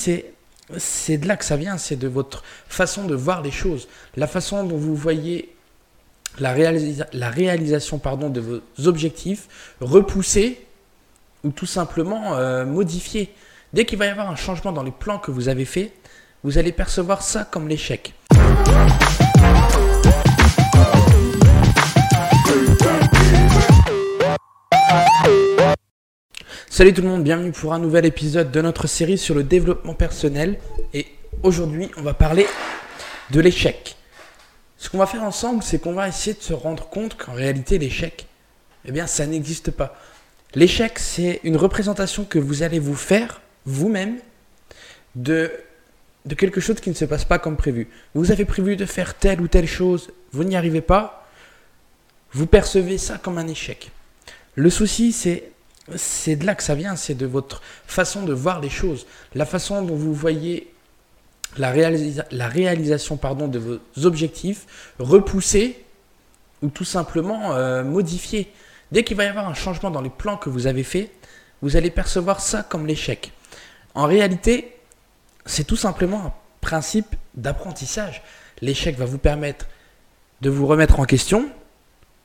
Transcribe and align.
c'est 0.00 0.32
c'est 0.78 1.18
de 1.18 1.26
là 1.26 1.36
que 1.36 1.44
ça 1.44 1.56
vient, 1.56 1.78
c'est 1.78 1.96
de 1.96 2.06
votre 2.06 2.44
façon 2.68 3.04
de 3.04 3.14
voir 3.14 3.42
les 3.42 3.50
choses, 3.50 3.88
la 4.16 4.28
façon 4.28 4.62
dont 4.64 4.76
vous 4.76 4.94
voyez 4.94 5.52
la, 6.38 6.52
réalisation 6.52 7.98
pardon, 7.98 8.30
de 8.30 8.40
vos 8.40 8.86
objectifs 8.86 9.48
repoussés 9.80 10.64
ou 11.42 11.50
tout 11.50 11.66
simplement 11.66 12.36
euh. 12.36 12.64
Dès 13.72 13.84
qu'il 13.84 13.98
va 13.98 14.06
y 14.06 14.08
avoir 14.08 14.30
un 14.30 14.36
changement 14.36 14.72
dans 14.72 14.82
les 14.82 14.90
plans 14.90 15.18
que 15.18 15.30
vous 15.30 15.48
avez 15.48 15.64
faits, 15.64 15.92
vous 16.42 16.58
allez 16.58 16.72
percevoir 16.72 17.22
ça 17.22 17.44
comme 17.44 17.68
l'échec. 17.68 18.14
Salut 26.72 26.94
tout 26.94 27.02
le 27.02 27.08
monde, 27.08 27.24
bienvenue 27.24 27.50
pour 27.50 27.74
un 27.74 27.80
nouvel 27.80 28.06
épisode 28.06 28.52
de 28.52 28.60
notre 28.60 28.86
série 28.86 29.18
sur 29.18 29.34
le 29.34 29.42
développement 29.42 29.92
personnel. 29.92 30.60
Et 30.94 31.08
aujourd'hui, 31.42 31.90
on 31.96 32.02
va 32.02 32.14
parler 32.14 32.46
de 33.32 33.40
l'échec. 33.40 33.96
Ce 34.78 34.88
qu'on 34.88 34.98
va 34.98 35.06
faire 35.06 35.24
ensemble, 35.24 35.64
c'est 35.64 35.80
qu'on 35.80 35.94
va 35.94 36.06
essayer 36.06 36.32
de 36.32 36.40
se 36.40 36.52
rendre 36.52 36.88
compte 36.88 37.16
qu'en 37.16 37.32
réalité, 37.32 37.76
l'échec, 37.76 38.24
eh 38.84 38.92
bien, 38.92 39.08
ça 39.08 39.26
n'existe 39.26 39.72
pas. 39.72 39.98
L'échec, 40.54 41.00
c'est 41.00 41.40
une 41.42 41.56
représentation 41.56 42.24
que 42.24 42.38
vous 42.38 42.62
allez 42.62 42.78
vous 42.78 42.94
faire 42.94 43.40
vous-même 43.66 44.18
de, 45.16 45.50
de 46.24 46.34
quelque 46.36 46.60
chose 46.60 46.78
qui 46.78 46.90
ne 46.90 46.94
se 46.94 47.04
passe 47.04 47.24
pas 47.24 47.40
comme 47.40 47.56
prévu. 47.56 47.88
Vous 48.14 48.30
avez 48.30 48.44
prévu 48.44 48.76
de 48.76 48.86
faire 48.86 49.14
telle 49.14 49.40
ou 49.40 49.48
telle 49.48 49.66
chose, 49.66 50.12
vous 50.30 50.44
n'y 50.44 50.54
arrivez 50.54 50.82
pas, 50.82 51.28
vous 52.32 52.46
percevez 52.46 52.96
ça 52.96 53.18
comme 53.18 53.38
un 53.38 53.48
échec. 53.48 53.90
Le 54.54 54.70
souci, 54.70 55.10
c'est 55.10 55.50
c'est 55.96 56.36
de 56.36 56.46
là 56.46 56.54
que 56.54 56.62
ça 56.62 56.74
vient, 56.74 56.96
c'est 56.96 57.14
de 57.14 57.26
votre 57.26 57.62
façon 57.86 58.22
de 58.24 58.32
voir 58.32 58.60
les 58.60 58.70
choses, 58.70 59.06
la 59.34 59.46
façon 59.46 59.82
dont 59.82 59.94
vous 59.94 60.14
voyez 60.14 60.72
la, 61.58 61.70
réalisation 61.70 63.16
pardon, 63.16 63.48
de 63.48 63.58
vos 63.58 63.78
objectifs 64.04 64.66
repoussés 64.98 65.84
ou 66.62 66.68
tout 66.68 66.84
simplement 66.84 67.54
euh. 67.54 67.82
Dès 68.92 69.04
qu'il 69.04 69.16
va 69.16 69.24
y 69.24 69.28
avoir 69.28 69.48
un 69.48 69.54
changement 69.54 69.90
dans 69.90 70.00
les 70.00 70.10
plans 70.10 70.36
que 70.36 70.50
vous 70.50 70.66
avez 70.66 70.82
faits, 70.82 71.12
vous 71.62 71.76
allez 71.76 71.90
percevoir 71.90 72.40
ça 72.40 72.64
comme 72.64 72.88
l'échec. 72.88 73.32
En 73.94 74.06
réalité, 74.06 74.76
c'est 75.46 75.64
tout 75.64 75.76
simplement 75.76 76.26
un 76.26 76.32
principe 76.60 77.14
d'apprentissage. 77.34 78.22
L'échec 78.60 78.98
va 78.98 79.04
vous 79.04 79.18
permettre 79.18 79.66
de 80.40 80.50
vous 80.50 80.66
remettre 80.66 80.98
en 80.98 81.04
question, 81.04 81.48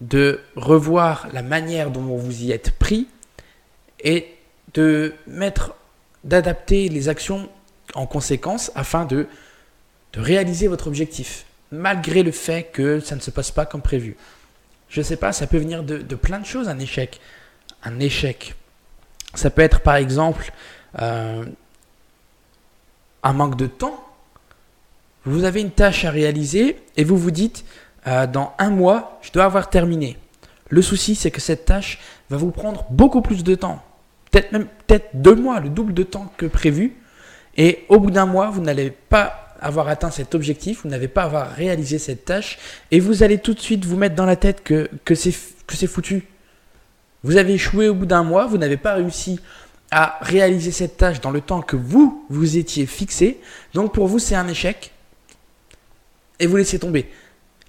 de 0.01 0.39
revoir 0.55 1.27
la 1.33 1.43
manière 1.43 1.91
dont 1.91 2.01
vous 2.01 2.43
y 2.43 2.51
êtes 2.51 2.71
pris 2.71 3.07
et 4.05 4.31
d'adapter 6.23 6.87
les 6.89 7.09
actions 7.09 7.49
en 7.93 8.05
conséquence 8.05 8.71
afin 8.75 9.05
de, 9.05 9.27
de 10.13 10.19
réaliser 10.19 10.67
votre 10.67 10.87
objectif, 10.87 11.45
malgré 11.71 12.23
le 12.23 12.31
fait 12.31 12.63
que 12.71 12.99
ça 12.99 13.15
ne 13.15 13.21
se 13.21 13.31
passe 13.31 13.51
pas 13.51 13.65
comme 13.65 13.81
prévu. 13.81 14.15
Je 14.89 15.01
ne 15.01 15.03
sais 15.03 15.17
pas, 15.17 15.33
ça 15.33 15.47
peut 15.47 15.57
venir 15.57 15.83
de, 15.83 15.97
de, 15.97 16.15
plein 16.15 16.39
de 16.39 16.45
choses, 16.45 16.69
un 16.69 16.79
échec. 16.79 17.19
Un 17.83 17.99
échec. 17.99 18.55
Ça 19.33 19.49
peut 19.49 19.61
être 19.61 19.81
par 19.81 19.95
exemple 19.95 20.51
euh, 21.01 21.45
un 23.23 23.33
manque 23.33 23.57
de 23.57 23.67
temps. 23.67 24.01
Vous 25.25 25.43
avez 25.43 25.61
une 25.61 25.71
tâche 25.71 26.05
à 26.05 26.11
réaliser 26.11 26.81
et 26.97 27.03
vous 27.03 27.17
vous 27.17 27.31
dites, 27.31 27.65
euh, 28.07 28.27
dans 28.27 28.53
un 28.59 28.69
mois, 28.69 29.19
je 29.21 29.31
dois 29.31 29.45
avoir 29.45 29.69
terminé. 29.69 30.17
Le 30.69 30.81
souci, 30.81 31.15
c'est 31.15 31.31
que 31.31 31.41
cette 31.41 31.65
tâche 31.65 31.99
va 32.29 32.37
vous 32.37 32.51
prendre 32.51 32.85
beaucoup 32.89 33.21
plus 33.21 33.43
de 33.43 33.55
temps. 33.55 33.83
Peut-être 34.35 34.51
même 34.51 34.67
peut-être 34.85 35.11
deux 35.13 35.35
mois, 35.35 35.61
le 35.61 35.69
double 35.69 35.93
de 35.93 36.03
temps 36.03 36.29
que 36.35 36.45
prévu. 36.45 36.97
Et 37.55 37.85
au 37.87 38.01
bout 38.01 38.11
d'un 38.11 38.25
mois, 38.25 38.49
vous 38.49 38.59
n'allez 38.59 38.91
pas 38.91 39.55
avoir 39.61 39.87
atteint 39.87 40.11
cet 40.11 40.35
objectif, 40.35 40.81
vous 40.83 40.89
n'avez 40.89 41.07
pas 41.07 41.23
avoir 41.23 41.51
réalisé 41.51 41.99
cette 41.99 42.25
tâche, 42.25 42.59
et 42.91 42.99
vous 42.99 43.23
allez 43.23 43.37
tout 43.37 43.53
de 43.53 43.61
suite 43.61 43.85
vous 43.85 43.95
mettre 43.95 44.15
dans 44.15 44.25
la 44.25 44.35
tête 44.35 44.61
que, 44.61 44.89
que 45.05 45.15
c'est 45.15 45.31
foutu. 45.87 46.27
Vous 47.23 47.37
avez 47.37 47.53
échoué 47.53 47.87
au 47.87 47.93
bout 47.93 48.05
d'un 48.05 48.23
mois, 48.23 48.45
vous 48.45 48.57
n'avez 48.57 48.75
pas 48.75 48.95
réussi 48.95 49.39
à 49.89 50.17
réaliser 50.19 50.71
cette 50.71 50.97
tâche 50.97 51.21
dans 51.21 51.31
le 51.31 51.39
temps 51.39 51.61
que 51.61 51.77
vous 51.77 52.25
vous 52.29 52.57
étiez 52.57 52.87
fixé. 52.87 53.39
Donc 53.73 53.93
pour 53.93 54.07
vous, 54.07 54.19
c'est 54.19 54.35
un 54.35 54.49
échec. 54.49 54.91
Et 56.41 56.45
vous 56.45 56.57
laissez 56.57 56.77
tomber. 56.77 57.09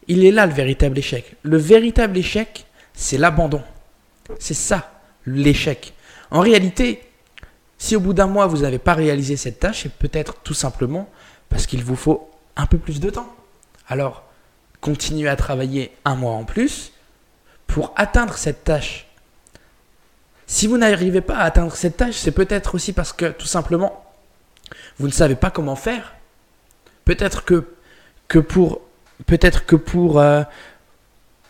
Il 0.09 0.25
est 0.25 0.33
là 0.33 0.47
le 0.47 0.53
véritable 0.53 0.99
échec. 0.99 1.37
Le 1.43 1.59
véritable 1.59 2.19
échec, 2.19 2.67
c'est 2.93 3.19
l'abandon. 3.19 3.63
C'est 4.41 4.55
ça, 4.55 5.01
l'échec. 5.27 5.93
En 6.31 6.41
réalité, 6.41 7.03
si 7.79 7.97
au 7.97 8.01
bout 8.01 8.13
d'un 8.13 8.27
mois, 8.27 8.47
vous 8.47 8.59
n'avez 8.59 8.79
pas 8.79 8.95
réalisé 8.95 9.37
cette 9.37 9.61
tâche, 9.61 9.83
c'est 9.83 9.93
peut-être 9.93 10.37
tout 10.43 10.55
simplement 10.55 11.09
parce 11.49 11.67
qu'il 11.67 11.85
vous 11.85 11.97
faut 11.97 12.31
un 12.57 12.67
peu 12.67 12.79
plus 12.79 13.01
de 13.01 13.11
temps. 13.11 13.33
Alors, 13.89 14.25
continuez 14.81 15.29
à 15.29 15.37
travailler 15.37 15.93
un 16.05 16.15
mois 16.15 16.33
en 16.33 16.45
plus 16.45 16.93
pour 17.67 17.93
atteindre 17.97 18.35
cette 18.35 18.65
tâche. 18.65 19.07
Si 20.47 20.67
vous 20.67 20.79
n'arrivez 20.79 21.21
pas 21.21 21.37
à 21.37 21.45
atteindre 21.45 21.75
cette 21.75 21.97
tâche, 21.97 22.15
c'est 22.15 22.33
peut-être 22.33 22.75
aussi 22.75 22.93
parce 22.93 23.13
que 23.13 23.31
tout 23.31 23.47
simplement, 23.47 24.05
vous 24.99 25.07
ne 25.07 25.13
savez 25.13 25.35
pas 25.35 25.51
comment 25.51 25.77
faire. 25.77 26.15
Peut-être 27.05 27.45
que, 27.45 27.69
que 28.29 28.39
pour, 28.39 28.81
peut-être 29.27 29.67
que 29.67 29.77
pour, 29.77 30.21
euh, 30.21 30.43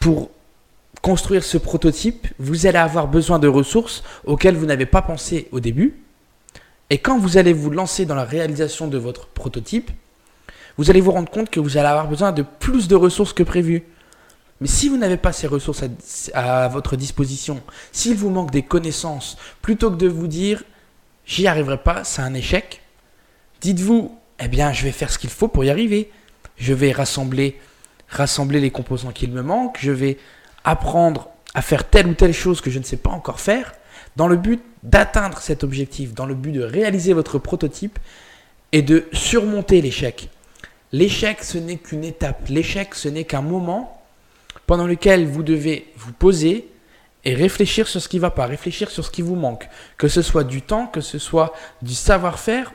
pour 0.00 0.30
construire 1.06 1.44
ce 1.44 1.56
prototype, 1.56 2.26
vous 2.40 2.66
allez 2.66 2.78
avoir 2.78 3.06
besoin 3.06 3.38
de 3.38 3.46
ressources 3.46 4.02
auxquelles 4.24 4.56
vous 4.56 4.66
n'avez 4.66 4.86
pas 4.86 5.02
pensé 5.02 5.46
au 5.52 5.60
début. 5.60 6.02
Et 6.90 6.98
quand 6.98 7.16
vous 7.16 7.36
allez 7.36 7.52
vous 7.52 7.70
lancer 7.70 8.06
dans 8.06 8.16
la 8.16 8.24
réalisation 8.24 8.88
de 8.88 8.98
votre 8.98 9.28
prototype, 9.28 9.92
vous 10.76 10.90
allez 10.90 11.00
vous 11.00 11.12
rendre 11.12 11.30
compte 11.30 11.48
que 11.48 11.60
vous 11.60 11.76
allez 11.76 11.86
avoir 11.86 12.08
besoin 12.08 12.32
de 12.32 12.42
plus 12.42 12.88
de 12.88 12.96
ressources 12.96 13.32
que 13.32 13.44
prévu. 13.44 13.84
Mais 14.60 14.66
si 14.66 14.88
vous 14.88 14.96
n'avez 14.96 15.16
pas 15.16 15.32
ces 15.32 15.46
ressources 15.46 15.84
à, 16.34 16.66
votre 16.66 16.96
disposition, 16.96 17.62
s'il 17.92 18.16
vous 18.16 18.30
manque 18.30 18.50
des 18.50 18.62
connaissances, 18.62 19.38
plutôt 19.62 19.92
que 19.92 19.96
de 19.98 20.08
vous 20.08 20.26
dire 20.26 20.64
j'y 21.24 21.46
arriverai 21.46 21.78
pas, 21.78 22.02
c'est 22.02 22.22
un 22.22 22.34
échec, 22.34 22.82
dites-vous 23.60 24.18
eh 24.40 24.48
bien 24.48 24.72
je 24.72 24.82
vais 24.82 24.90
faire 24.90 25.12
ce 25.12 25.20
qu'il 25.20 25.30
faut 25.30 25.46
pour 25.46 25.62
y 25.62 25.70
arriver. 25.70 26.10
Je 26.56 26.74
vais 26.74 26.90
rassembler, 26.90 27.60
rassembler 28.08 28.58
les 28.58 28.72
composants 28.72 29.12
qu'il 29.12 29.30
me 29.30 29.42
manque, 29.42 29.78
je 29.78 29.92
vais 29.92 30.18
apprendre 30.66 31.30
à 31.54 31.62
faire 31.62 31.88
telle 31.88 32.08
ou 32.08 32.14
telle 32.14 32.34
chose 32.34 32.60
que 32.60 32.70
je 32.70 32.78
ne 32.78 32.84
sais 32.84 32.98
pas 32.98 33.10
encore 33.10 33.40
faire, 33.40 33.72
dans 34.16 34.28
le 34.28 34.36
but 34.36 34.62
d'atteindre 34.82 35.38
cet 35.38 35.64
objectif, 35.64 36.12
dans 36.12 36.26
le 36.26 36.34
but 36.34 36.52
de 36.52 36.62
réaliser 36.62 37.14
votre 37.14 37.38
prototype 37.38 37.98
et 38.72 38.82
de 38.82 39.06
surmonter 39.12 39.80
l'échec. 39.80 40.28
L'échec, 40.92 41.42
ce 41.42 41.58
n'est 41.58 41.76
qu'une 41.76 42.04
étape. 42.04 42.48
L'échec, 42.48 42.94
ce 42.94 43.08
n'est 43.08 43.24
qu'un 43.24 43.42
moment 43.42 44.02
pendant 44.66 44.86
lequel 44.86 45.26
vous 45.26 45.42
devez 45.42 45.92
vous 45.96 46.12
poser 46.12 46.68
et 47.24 47.34
réfléchir 47.34 47.88
sur 47.88 48.00
ce 48.00 48.08
qui 48.08 48.16
ne 48.16 48.22
va 48.22 48.30
pas, 48.30 48.46
réfléchir 48.46 48.90
sur 48.90 49.04
ce 49.04 49.10
qui 49.10 49.22
vous 49.22 49.34
manque, 49.34 49.68
que 49.98 50.08
ce 50.08 50.22
soit 50.22 50.44
du 50.44 50.62
temps, 50.62 50.86
que 50.86 51.00
ce 51.00 51.18
soit 51.18 51.52
du 51.82 51.94
savoir-faire 51.94 52.72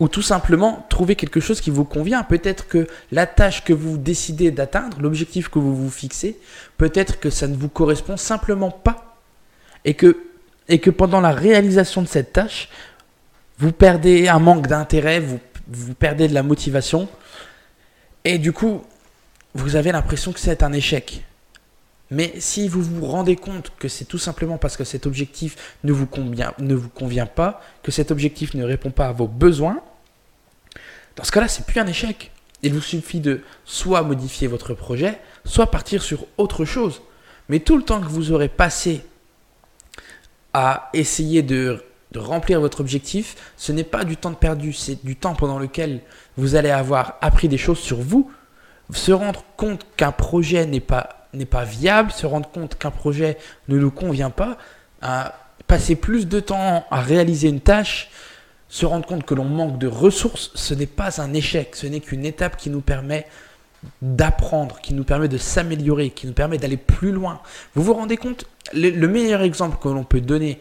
ou 0.00 0.08
tout 0.08 0.22
simplement 0.22 0.86
trouver 0.88 1.14
quelque 1.14 1.40
chose 1.40 1.60
qui 1.60 1.70
vous 1.70 1.84
convient. 1.84 2.22
Peut-être 2.24 2.66
que 2.66 2.88
la 3.12 3.26
tâche 3.26 3.62
que 3.62 3.74
vous 3.74 3.98
décidez 3.98 4.50
d'atteindre, 4.50 4.98
l'objectif 5.00 5.48
que 5.48 5.58
vous 5.58 5.76
vous 5.76 5.90
fixez, 5.90 6.38
peut-être 6.78 7.20
que 7.20 7.28
ça 7.28 7.46
ne 7.46 7.54
vous 7.54 7.68
correspond 7.68 8.16
simplement 8.16 8.70
pas 8.70 9.18
et 9.84 9.94
que, 9.94 10.16
et 10.68 10.78
que 10.80 10.90
pendant 10.90 11.20
la 11.20 11.32
réalisation 11.32 12.00
de 12.00 12.08
cette 12.08 12.32
tâche, 12.32 12.70
vous 13.58 13.72
perdez 13.72 14.26
un 14.26 14.38
manque 14.38 14.66
d'intérêt, 14.66 15.20
vous, 15.20 15.38
vous 15.68 15.94
perdez 15.94 16.28
de 16.28 16.34
la 16.34 16.42
motivation 16.42 17.06
et 18.24 18.38
du 18.38 18.52
coup, 18.52 18.82
vous 19.54 19.76
avez 19.76 19.92
l'impression 19.92 20.32
que 20.32 20.40
c'est 20.40 20.62
un 20.62 20.72
échec. 20.72 21.24
Mais 22.10 22.32
si 22.38 22.68
vous 22.68 22.82
vous 22.82 23.06
rendez 23.06 23.36
compte 23.36 23.70
que 23.78 23.86
c'est 23.86 24.04
tout 24.04 24.18
simplement 24.18 24.58
parce 24.58 24.76
que 24.76 24.84
cet 24.84 25.06
objectif 25.06 25.76
ne 25.84 25.92
vous, 25.92 26.06
convient, 26.06 26.54
ne 26.58 26.74
vous 26.74 26.88
convient 26.88 27.26
pas, 27.26 27.60
que 27.82 27.92
cet 27.92 28.10
objectif 28.10 28.54
ne 28.54 28.64
répond 28.64 28.90
pas 28.90 29.06
à 29.06 29.12
vos 29.12 29.28
besoins, 29.28 29.80
dans 31.16 31.24
ce 31.24 31.32
cas-là, 31.32 31.48
c'est 31.48 31.66
plus 31.66 31.80
un 31.80 31.86
échec. 31.86 32.30
Il 32.62 32.74
vous 32.74 32.80
suffit 32.80 33.20
de 33.20 33.42
soit 33.64 34.02
modifier 34.02 34.46
votre 34.46 34.74
projet, 34.74 35.18
soit 35.44 35.70
partir 35.70 36.02
sur 36.02 36.26
autre 36.36 36.64
chose. 36.64 37.02
Mais 37.48 37.60
tout 37.60 37.76
le 37.76 37.82
temps 37.82 38.00
que 38.00 38.06
vous 38.06 38.32
aurez 38.32 38.48
passé 38.48 39.02
à 40.52 40.90
essayer 40.92 41.42
de, 41.42 41.82
remplir 42.14 42.60
votre 42.60 42.80
objectif, 42.80 43.36
ce 43.56 43.72
n'est 43.72 43.84
pas 43.84 44.04
du 44.04 44.16
temps 44.16 44.34
perdu, 44.34 44.72
c'est 44.72 45.04
du 45.04 45.16
temps 45.16 45.34
pendant 45.34 45.58
lequel 45.58 46.00
vous 46.36 46.54
allez 46.56 46.70
avoir 46.70 47.18
appris 47.20 47.48
des 47.48 47.58
choses 47.58 47.78
sur 47.78 47.98
vous, 47.98 48.30
se 48.92 49.12
rendre 49.12 49.44
compte 49.56 49.86
qu'un 49.96 50.10
projet 50.10 50.66
n'est 50.66 50.80
pas, 50.80 51.28
n'est 51.32 51.44
pas 51.44 51.64
viable, 51.64 52.10
se 52.10 52.26
rendre 52.26 52.50
compte 52.50 52.76
qu'un 52.76 52.90
projet 52.90 53.38
ne 53.68 53.78
nous 53.78 53.92
convient 53.92 54.30
pas, 54.30 54.58
passer 55.68 55.94
plus 55.94 56.26
de 56.26 56.40
temps 56.40 56.84
à 56.90 57.00
réaliser 57.00 57.48
une 57.48 57.60
tâche 57.60 58.10
se 58.70 58.86
rendre 58.86 59.04
compte 59.04 59.24
que 59.24 59.34
l'on 59.34 59.44
manque 59.44 59.78
de 59.78 59.88
ressources, 59.88 60.52
ce 60.54 60.74
n'est 60.74 60.86
pas 60.86 61.20
un 61.20 61.34
échec, 61.34 61.74
ce 61.74 61.88
n'est 61.88 61.98
qu'une 61.98 62.24
étape 62.24 62.56
qui 62.56 62.70
nous 62.70 62.80
permet 62.80 63.26
d'apprendre, 64.00 64.80
qui 64.80 64.94
nous 64.94 65.02
permet 65.02 65.26
de 65.26 65.38
s'améliorer, 65.38 66.10
qui 66.10 66.28
nous 66.28 66.32
permet 66.32 66.56
d'aller 66.56 66.76
plus 66.76 67.10
loin. 67.10 67.40
Vous 67.74 67.82
vous 67.82 67.94
rendez 67.94 68.16
compte, 68.16 68.46
le, 68.72 69.06
meilleur 69.08 69.42
exemple 69.42 69.78
que 69.82 69.88
l'on 69.88 70.04
peut 70.04 70.20
donner 70.20 70.60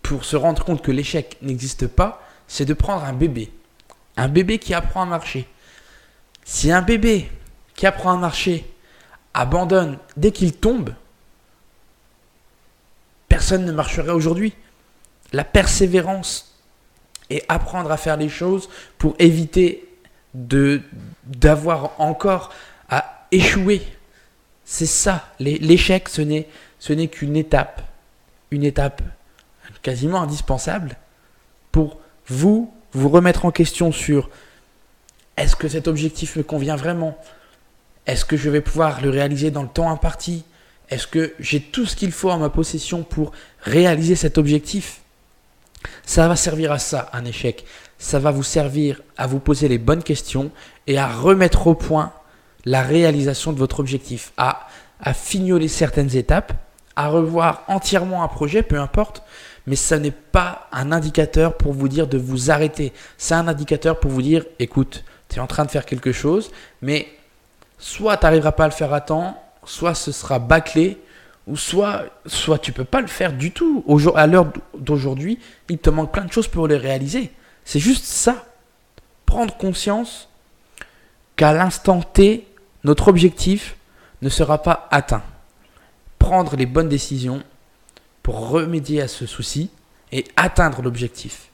pour 0.00 0.24
se 0.24 0.36
rendre 0.36 0.64
compte 0.64 0.82
que 0.82 0.90
l'échec 0.90 1.36
n'existe 1.42 1.86
pas, 1.86 2.22
c'est 2.48 2.64
de 2.64 2.72
prendre 2.72 3.04
un 3.04 3.12
bébé. 3.12 3.52
Un 4.16 4.28
bébé 4.28 4.58
qui 4.58 4.72
apprend 4.72 5.02
à 5.02 5.06
marcher. 5.06 5.46
Si 6.44 6.72
un 6.72 6.80
bébé 6.80 7.30
qui 7.74 7.86
apprend 7.86 8.12
à 8.12 8.16
marcher 8.16 8.72
abandonne 9.34 9.98
dès 10.16 10.32
qu'il 10.32 10.54
tombe, 10.54 10.94
personne 13.28 13.66
ne 13.66 13.72
marcherait 13.72 14.12
aujourd'hui. 14.12 14.54
La 15.34 15.44
persévérance 15.44 16.55
et 17.30 17.42
apprendre 17.48 17.90
à 17.90 17.96
faire 17.96 18.16
les 18.16 18.28
choses 18.28 18.68
pour 18.98 19.14
éviter 19.18 19.88
de 20.34 20.82
d'avoir 21.24 22.00
encore 22.00 22.52
à 22.88 23.26
échouer. 23.32 23.82
C'est 24.64 24.86
ça. 24.86 25.28
L'échec, 25.40 26.08
ce 26.08 26.22
n'est 26.22 26.48
ce 26.78 26.92
n'est 26.92 27.08
qu'une 27.08 27.36
étape, 27.36 27.82
une 28.50 28.64
étape 28.64 29.02
quasiment 29.82 30.20
indispensable 30.20 30.96
pour 31.72 32.00
vous 32.28 32.72
vous 32.92 33.08
remettre 33.08 33.44
en 33.44 33.50
question 33.50 33.92
sur 33.92 34.30
est-ce 35.36 35.54
que 35.54 35.68
cet 35.68 35.86
objectif 35.86 36.36
me 36.36 36.42
convient 36.42 36.76
vraiment? 36.76 37.16
Est-ce 38.06 38.24
que 38.24 38.36
je 38.36 38.48
vais 38.48 38.60
pouvoir 38.60 39.02
le 39.02 39.10
réaliser 39.10 39.50
dans 39.50 39.62
le 39.62 39.68
temps 39.68 39.90
imparti? 39.90 40.44
Est-ce 40.88 41.06
que 41.06 41.34
j'ai 41.38 41.60
tout 41.60 41.86
ce 41.86 41.96
qu'il 41.96 42.12
faut 42.12 42.30
à 42.30 42.38
ma 42.38 42.48
possession 42.48 43.02
pour 43.02 43.32
réaliser 43.60 44.14
cet 44.14 44.38
objectif? 44.38 45.00
Ça 46.04 46.28
va 46.28 46.36
servir 46.36 46.72
à 46.72 46.78
ça, 46.78 47.08
un 47.12 47.24
échec. 47.24 47.64
Ça 47.98 48.18
va 48.18 48.30
vous 48.30 48.42
servir 48.42 49.00
à 49.16 49.26
vous 49.26 49.38
poser 49.38 49.68
les 49.68 49.78
bonnes 49.78 50.02
questions 50.02 50.50
et 50.86 50.98
à 50.98 51.08
remettre 51.08 51.66
au 51.66 51.74
point 51.74 52.12
la 52.64 52.82
réalisation 52.82 53.52
de 53.52 53.58
votre 53.58 53.80
objectif, 53.80 54.32
à, 54.36 54.66
à 55.00 55.14
fignoler 55.14 55.68
certaines 55.68 56.16
étapes, 56.16 56.52
à 56.96 57.08
revoir 57.08 57.62
entièrement 57.68 58.22
un 58.22 58.28
projet, 58.28 58.62
peu 58.62 58.78
importe, 58.78 59.22
mais 59.66 59.76
ça 59.76 59.98
n'est 59.98 60.10
pas 60.10 60.68
un 60.72 60.92
indicateur 60.92 61.56
pour 61.56 61.72
vous 61.72 61.88
dire 61.88 62.06
de 62.06 62.18
vous 62.18 62.50
arrêter. 62.50 62.92
C'est 63.18 63.34
un 63.34 63.48
indicateur 63.48 64.00
pour 64.00 64.10
vous 64.10 64.22
dire, 64.22 64.44
écoute, 64.58 65.04
tu 65.28 65.36
es 65.36 65.40
en 65.40 65.46
train 65.46 65.64
de 65.64 65.70
faire 65.70 65.86
quelque 65.86 66.12
chose, 66.12 66.50
mais 66.82 67.06
soit 67.78 68.16
tu 68.16 68.24
n'arriveras 68.24 68.52
pas 68.52 68.64
à 68.64 68.68
le 68.68 68.72
faire 68.72 68.92
à 68.92 69.00
temps, 69.00 69.42
soit 69.64 69.94
ce 69.94 70.12
sera 70.12 70.38
bâclé, 70.38 70.98
ou 71.46 71.56
soit, 71.56 72.04
soit 72.26 72.58
tu 72.58 72.72
peux 72.72 72.84
pas 72.84 73.00
le 73.00 73.06
faire 73.06 73.32
du 73.32 73.52
tout. 73.52 73.84
À 74.14 74.26
l'heure 74.26 74.52
d'aujourd'hui, 74.76 75.38
il 75.68 75.78
te 75.78 75.90
manque 75.90 76.12
plein 76.12 76.24
de 76.24 76.32
choses 76.32 76.48
pour 76.48 76.66
les 76.66 76.76
réaliser. 76.76 77.30
C'est 77.64 77.80
juste 77.80 78.04
ça. 78.04 78.46
Prendre 79.26 79.56
conscience 79.56 80.28
qu'à 81.36 81.52
l'instant 81.52 82.02
T, 82.02 82.46
notre 82.84 83.08
objectif 83.08 83.76
ne 84.22 84.28
sera 84.28 84.62
pas 84.62 84.88
atteint. 84.90 85.22
Prendre 86.18 86.56
les 86.56 86.66
bonnes 86.66 86.88
décisions 86.88 87.42
pour 88.22 88.48
remédier 88.48 89.02
à 89.02 89.08
ce 89.08 89.26
souci 89.26 89.70
et 90.10 90.24
atteindre 90.36 90.82
l'objectif. 90.82 91.50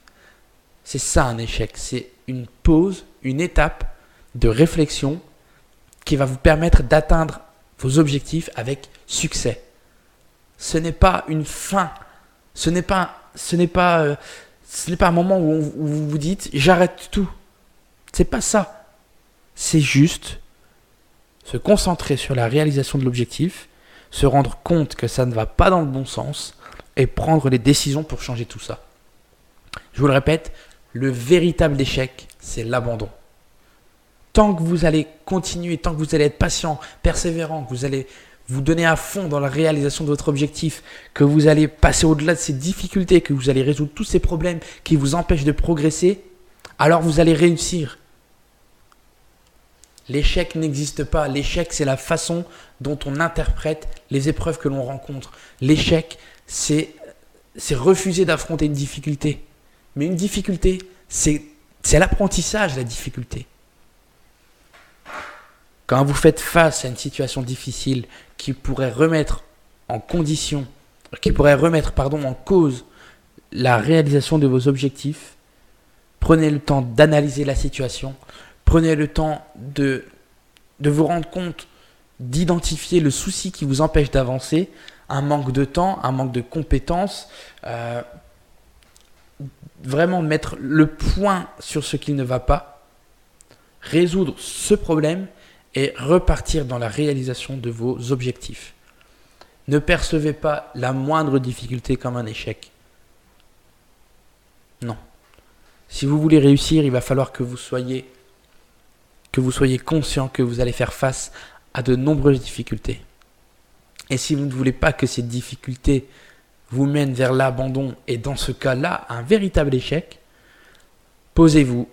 C'est 0.85 0.99
ça 0.99 1.25
un 1.25 1.39
échec, 1.39 1.73
c'est 1.75 2.09
une 2.29 2.47
pause, 2.63 3.05
une 3.23 3.41
étape 3.41 3.95
de 4.35 4.49
réflexion 4.49 5.21
qui 6.05 6.17
va 6.17 6.25
vous 6.25 6.39
permettre 6.39 6.83
d'atteindre 6.83 7.41
vos 7.79 7.99
objectifs 7.99 8.51
avec 8.55 8.89
succès. 9.07 9.63
Ce 10.63 10.79
n'est 10.79 10.93
pas 10.93 11.25
une 11.27 11.45
fin, 11.45 11.91
ce 12.55 12.71
n'est 12.71 12.83
pas, 12.83 13.19
ce 13.35 13.57
n'est 13.57 13.67
pas, 13.67 14.03
euh, 14.03 14.15
ce 14.65 14.91
n'est 14.91 14.97
pas 14.97 15.09
un 15.09 15.13
moment 15.13 15.41
où, 15.41 15.73
où 15.77 15.87
vous 15.89 16.09
vous 16.09 16.19
dites 16.19 16.51
j'arrête 16.53 17.09
tout. 17.11 17.29
C'est 18.13 18.25
pas 18.25 18.41
ça. 18.41 18.87
C'est 19.57 19.81
juste 19.81 20.39
se 21.45 21.57
concentrer 21.57 22.17
sur 22.17 22.37
la 22.37 22.47
réalisation 22.47 22.97
de 22.97 23.05
l'objectif, 23.05 23.69
se 24.13 24.25
rendre 24.25 24.57
compte 24.63 24.95
que 24.95 25.09
ça 25.09 25.27
ne 25.27 25.35
va 25.35 25.47
pas 25.47 25.69
dans 25.69 25.81
le 25.81 25.87
bon 25.87 26.05
sens 26.05 26.55
et 26.95 27.09
prendre 27.09 27.51
les 27.51 27.59
décisions 27.59 28.05
pour 28.05 28.23
changer 28.23 28.45
tout 28.45 28.61
ça. 28.61 28.85
Je 29.95 30.01
vous 30.01 30.07
le 30.07 30.13
répète, 30.13 30.53
le 30.93 31.11
véritable 31.11 31.81
échec, 31.81 32.29
c'est 32.39 32.63
l'abandon. 32.63 33.09
Tant 34.33 34.55
que 34.55 34.63
vous 34.63 34.85
allez 34.85 35.09
continuer, 35.25 35.77
tant 35.77 35.91
que 35.91 35.99
vous 35.99 36.15
allez 36.15 36.27
être 36.27 36.39
patient, 36.39 36.79
persévérant, 37.03 37.65
que 37.65 37.71
vous 37.71 37.85
allez 37.85 38.07
vous 38.49 38.61
donner 38.61 38.85
à 38.85 38.97
fond 38.97 39.29
dans 39.29 39.41
la 39.41 39.49
réalisation 39.49 40.05
de 40.05 40.11
votre 40.11 40.29
objectif, 40.29 40.83
que 41.15 41.25
vous 41.25 41.47
allez 41.47 41.69
passer 41.69 42.07
au-delà 42.07 42.35
de 42.35 42.39
ces 42.39 42.53
difficultés, 42.53 43.21
que 43.21 43.33
vous 43.33 43.51
allez 43.51 43.63
résoudre 43.63 43.93
tous 43.95 44.05
ces 44.05 44.19
problèmes 44.19 44.61
qui 44.85 44.97
vous 44.97 45.15
empêchent 45.15 45.45
de 45.45 45.53
progresser, 45.53 46.21
alors 46.79 47.03
vous 47.03 47.21
allez 47.21 47.35
réussir. 47.35 47.99
L'échec 50.09 50.57
n'existe 50.57 51.05
pas. 51.05 51.29
L'échec, 51.29 51.73
c'est 51.73 51.85
la 51.85 51.97
façon 51.97 52.45
dont 52.81 52.99
on 53.07 53.21
interprète 53.21 53.89
les 54.11 54.29
épreuves 54.29 54.59
que 54.59 54.69
l'on 54.69 54.83
rencontre. 54.83 55.33
L'échec, 55.61 56.19
c'est 56.47 56.95
refuser 57.71 58.25
d'affronter 58.25 58.67
une 58.67 58.73
difficulté. 58.73 59.45
Mais 59.95 60.07
une 60.07 60.17
difficulté, 60.17 60.79
c'est 61.09 61.45
l'apprentissage, 61.93 62.77
la 62.77 62.85
difficulté. 62.85 63.47
Quand 65.93 66.07
vous 66.07 66.15
faites 66.15 66.41
face 66.41 66.87
à 66.87 66.89
une 66.89 66.97
situation 66.97 67.43
difficile 67.43 68.07
qui 68.39 68.55
pourrait 68.55 68.91
remettre 68.91 69.45
en 69.91 70.01
condition, 70.01 70.67
qui 71.21 71.33
pourrait 71.33 71.53
remettre 71.53 71.93
pardon, 71.93 72.25
en 72.25 72.33
cause 72.33 72.87
la 73.53 73.77
réalisation 73.77 74.39
de 74.39 74.47
vos 74.47 74.69
objectifs, 74.69 75.35
prenez 76.19 76.49
le 76.49 76.61
temps 76.61 76.81
d'analyser 76.81 77.45
la 77.45 77.55
situation, 77.55 78.15
prenez 78.65 78.95
le 78.97 79.07
temps 79.07 79.47
de, 79.57 80.07
de 80.81 80.89
vous 80.89 81.05
rendre 81.05 81.29
compte, 81.29 81.69
d'identifier 82.21 83.01
le 83.01 83.11
souci 83.11 83.53
qui 83.53 83.67
vous 83.67 83.83
empêche 83.83 84.11
d'avancer 84.11 84.71
un 85.11 85.21
manque 85.21 85.53
de 85.53 85.67
temps, 85.67 86.03
un 86.03 86.13
manque 86.13 86.33
de 86.33 86.41
compétences, 86.41 87.29
euh, 87.67 88.01
vraiment 89.85 90.23
mettre 90.23 90.57
le 90.59 90.87
point 90.87 91.51
sur 91.61 91.85
ce 91.85 91.99
qui 91.99 92.15
ne 92.15 92.23
va 92.23 92.41
pas, 92.41 92.83
résoudre 93.83 94.35
ce 94.39 94.73
problème 94.73 95.27
et 95.75 95.95
repartir 95.99 96.65
dans 96.65 96.79
la 96.79 96.89
réalisation 96.89 97.57
de 97.57 97.71
vos 97.71 98.13
objectifs. 98.13 98.75
Ne 99.69 99.79
percevez 99.79 100.33
pas 100.33 100.71
la 100.75 100.93
moindre 100.93 101.39
difficulté 101.39 101.97
comme 101.97 102.17
un 102.17 102.27
échec. 102.27 102.71
Non. 104.83 104.97
Si 105.89 106.07
vous 106.07 106.21
voulez 106.21 106.39
réussir, 106.39 106.85
il 106.85 106.91
va 106.91 107.01
falloir 107.01 107.33
que 107.33 107.43
vous 107.43 107.57
soyez 107.57 108.07
que 109.31 109.41
vous 109.41 109.53
soyez 109.53 109.79
conscient 109.79 110.29
que 110.29 110.43
vous 110.43 110.61
allez 110.61 110.73
faire 110.73 110.93
face 110.93 111.33
à 111.73 111.83
de 111.83 111.97
nombreuses 111.97 112.41
difficultés. 112.41 113.01
Et 114.11 114.19
si 114.19 114.35
vous 114.35 114.45
ne 114.45 114.53
voulez 114.53 114.73
pas 114.73 114.93
que 114.93 115.07
ces 115.07 115.23
difficultés 115.23 116.07
vous 116.71 116.85
mènent 116.85 117.15
vers 117.15 117.33
l'abandon 117.33 117.95
et 118.09 118.19
dans 118.19 118.37
ce 118.37 118.53
cas-là, 118.53 119.07
un 119.09 119.23
véritable 119.23 119.75
échec, 119.75 120.19
posez-vous, 121.33 121.89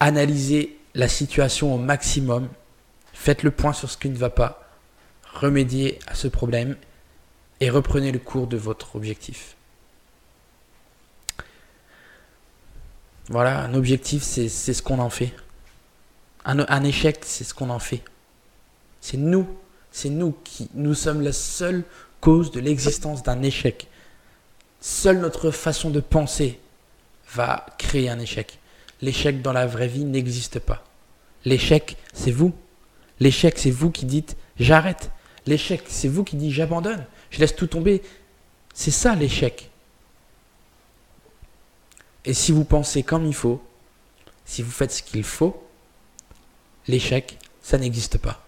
analysez 0.00 0.78
la 0.94 1.08
situation 1.08 1.74
au 1.74 1.78
maximum, 1.78 2.48
faites 3.16 3.42
le 3.42 3.50
point 3.50 3.72
sur 3.72 3.90
ce 3.90 3.96
qui 3.96 4.08
ne 4.08 4.16
va 4.16 4.30
pas, 4.30 4.68
remédiez 5.32 5.98
à 6.06 6.14
ce 6.14 6.28
problème 6.28 6.76
et 7.60 7.70
reprenez 7.70 8.12
le 8.12 8.18
cours 8.18 8.46
de 8.46 8.56
votre 8.56 8.96
objectif. 8.96 9.56
Voilà, 13.28 13.60
un 13.60 13.74
objectif, 13.74 14.22
c'est 14.22 14.48
ce 14.48 14.82
qu'on 14.82 15.00
en 15.00 15.10
fait. 15.10 15.32
Un, 16.44 16.84
échec, 16.84 17.18
c'est 17.22 17.42
ce 17.42 17.54
qu'on 17.54 17.70
en 17.70 17.80
fait. 17.80 18.02
C'est 19.00 19.16
nous 19.16 19.46
c'est 19.96 20.10
nous 20.10 20.36
qui 20.44 20.68
nous 20.74 20.92
sommes 20.92 21.22
la 21.22 21.32
seule 21.32 21.82
cause 22.20 22.50
de 22.50 22.60
l'existence 22.60 23.22
d'un 23.22 23.40
échec. 23.42 23.88
Seule 24.78 25.20
notre 25.20 25.50
façon 25.50 25.88
de 25.88 26.00
penser 26.00 26.60
va 27.32 27.64
créer 27.78 28.10
un 28.10 28.18
échec. 28.18 28.58
L'échec 29.00 29.40
dans 29.40 29.54
la 29.54 29.66
vraie 29.66 29.88
vie 29.88 30.04
n'existe 30.04 30.58
pas. 30.58 30.84
L'échec, 31.46 31.96
c'est 32.12 32.30
vous. 32.30 32.54
L'échec, 33.20 33.58
c'est 33.58 33.70
vous 33.70 33.90
qui 33.90 34.06
dites 34.06 34.36
j'arrête. 34.58 35.10
L'échec, 35.46 35.82
c'est 35.88 36.08
vous 36.08 36.24
qui 36.24 36.36
dites 36.36 36.52
j'abandonne. 36.52 37.06
Je 37.30 37.40
laisse 37.40 37.54
tout 37.54 37.66
tomber. 37.66 38.02
C'est 38.74 38.90
ça 38.90 39.14
l'échec. 39.14 39.70
Et 42.24 42.34
si 42.34 42.52
vous 42.52 42.64
pensez 42.64 43.02
comme 43.02 43.26
il 43.26 43.34
faut, 43.34 43.62
si 44.44 44.62
vous 44.62 44.70
faites 44.70 44.92
ce 44.92 45.02
qu'il 45.02 45.22
faut, 45.24 45.62
l'échec, 46.88 47.38
ça 47.62 47.78
n'existe 47.78 48.18
pas. 48.18 48.45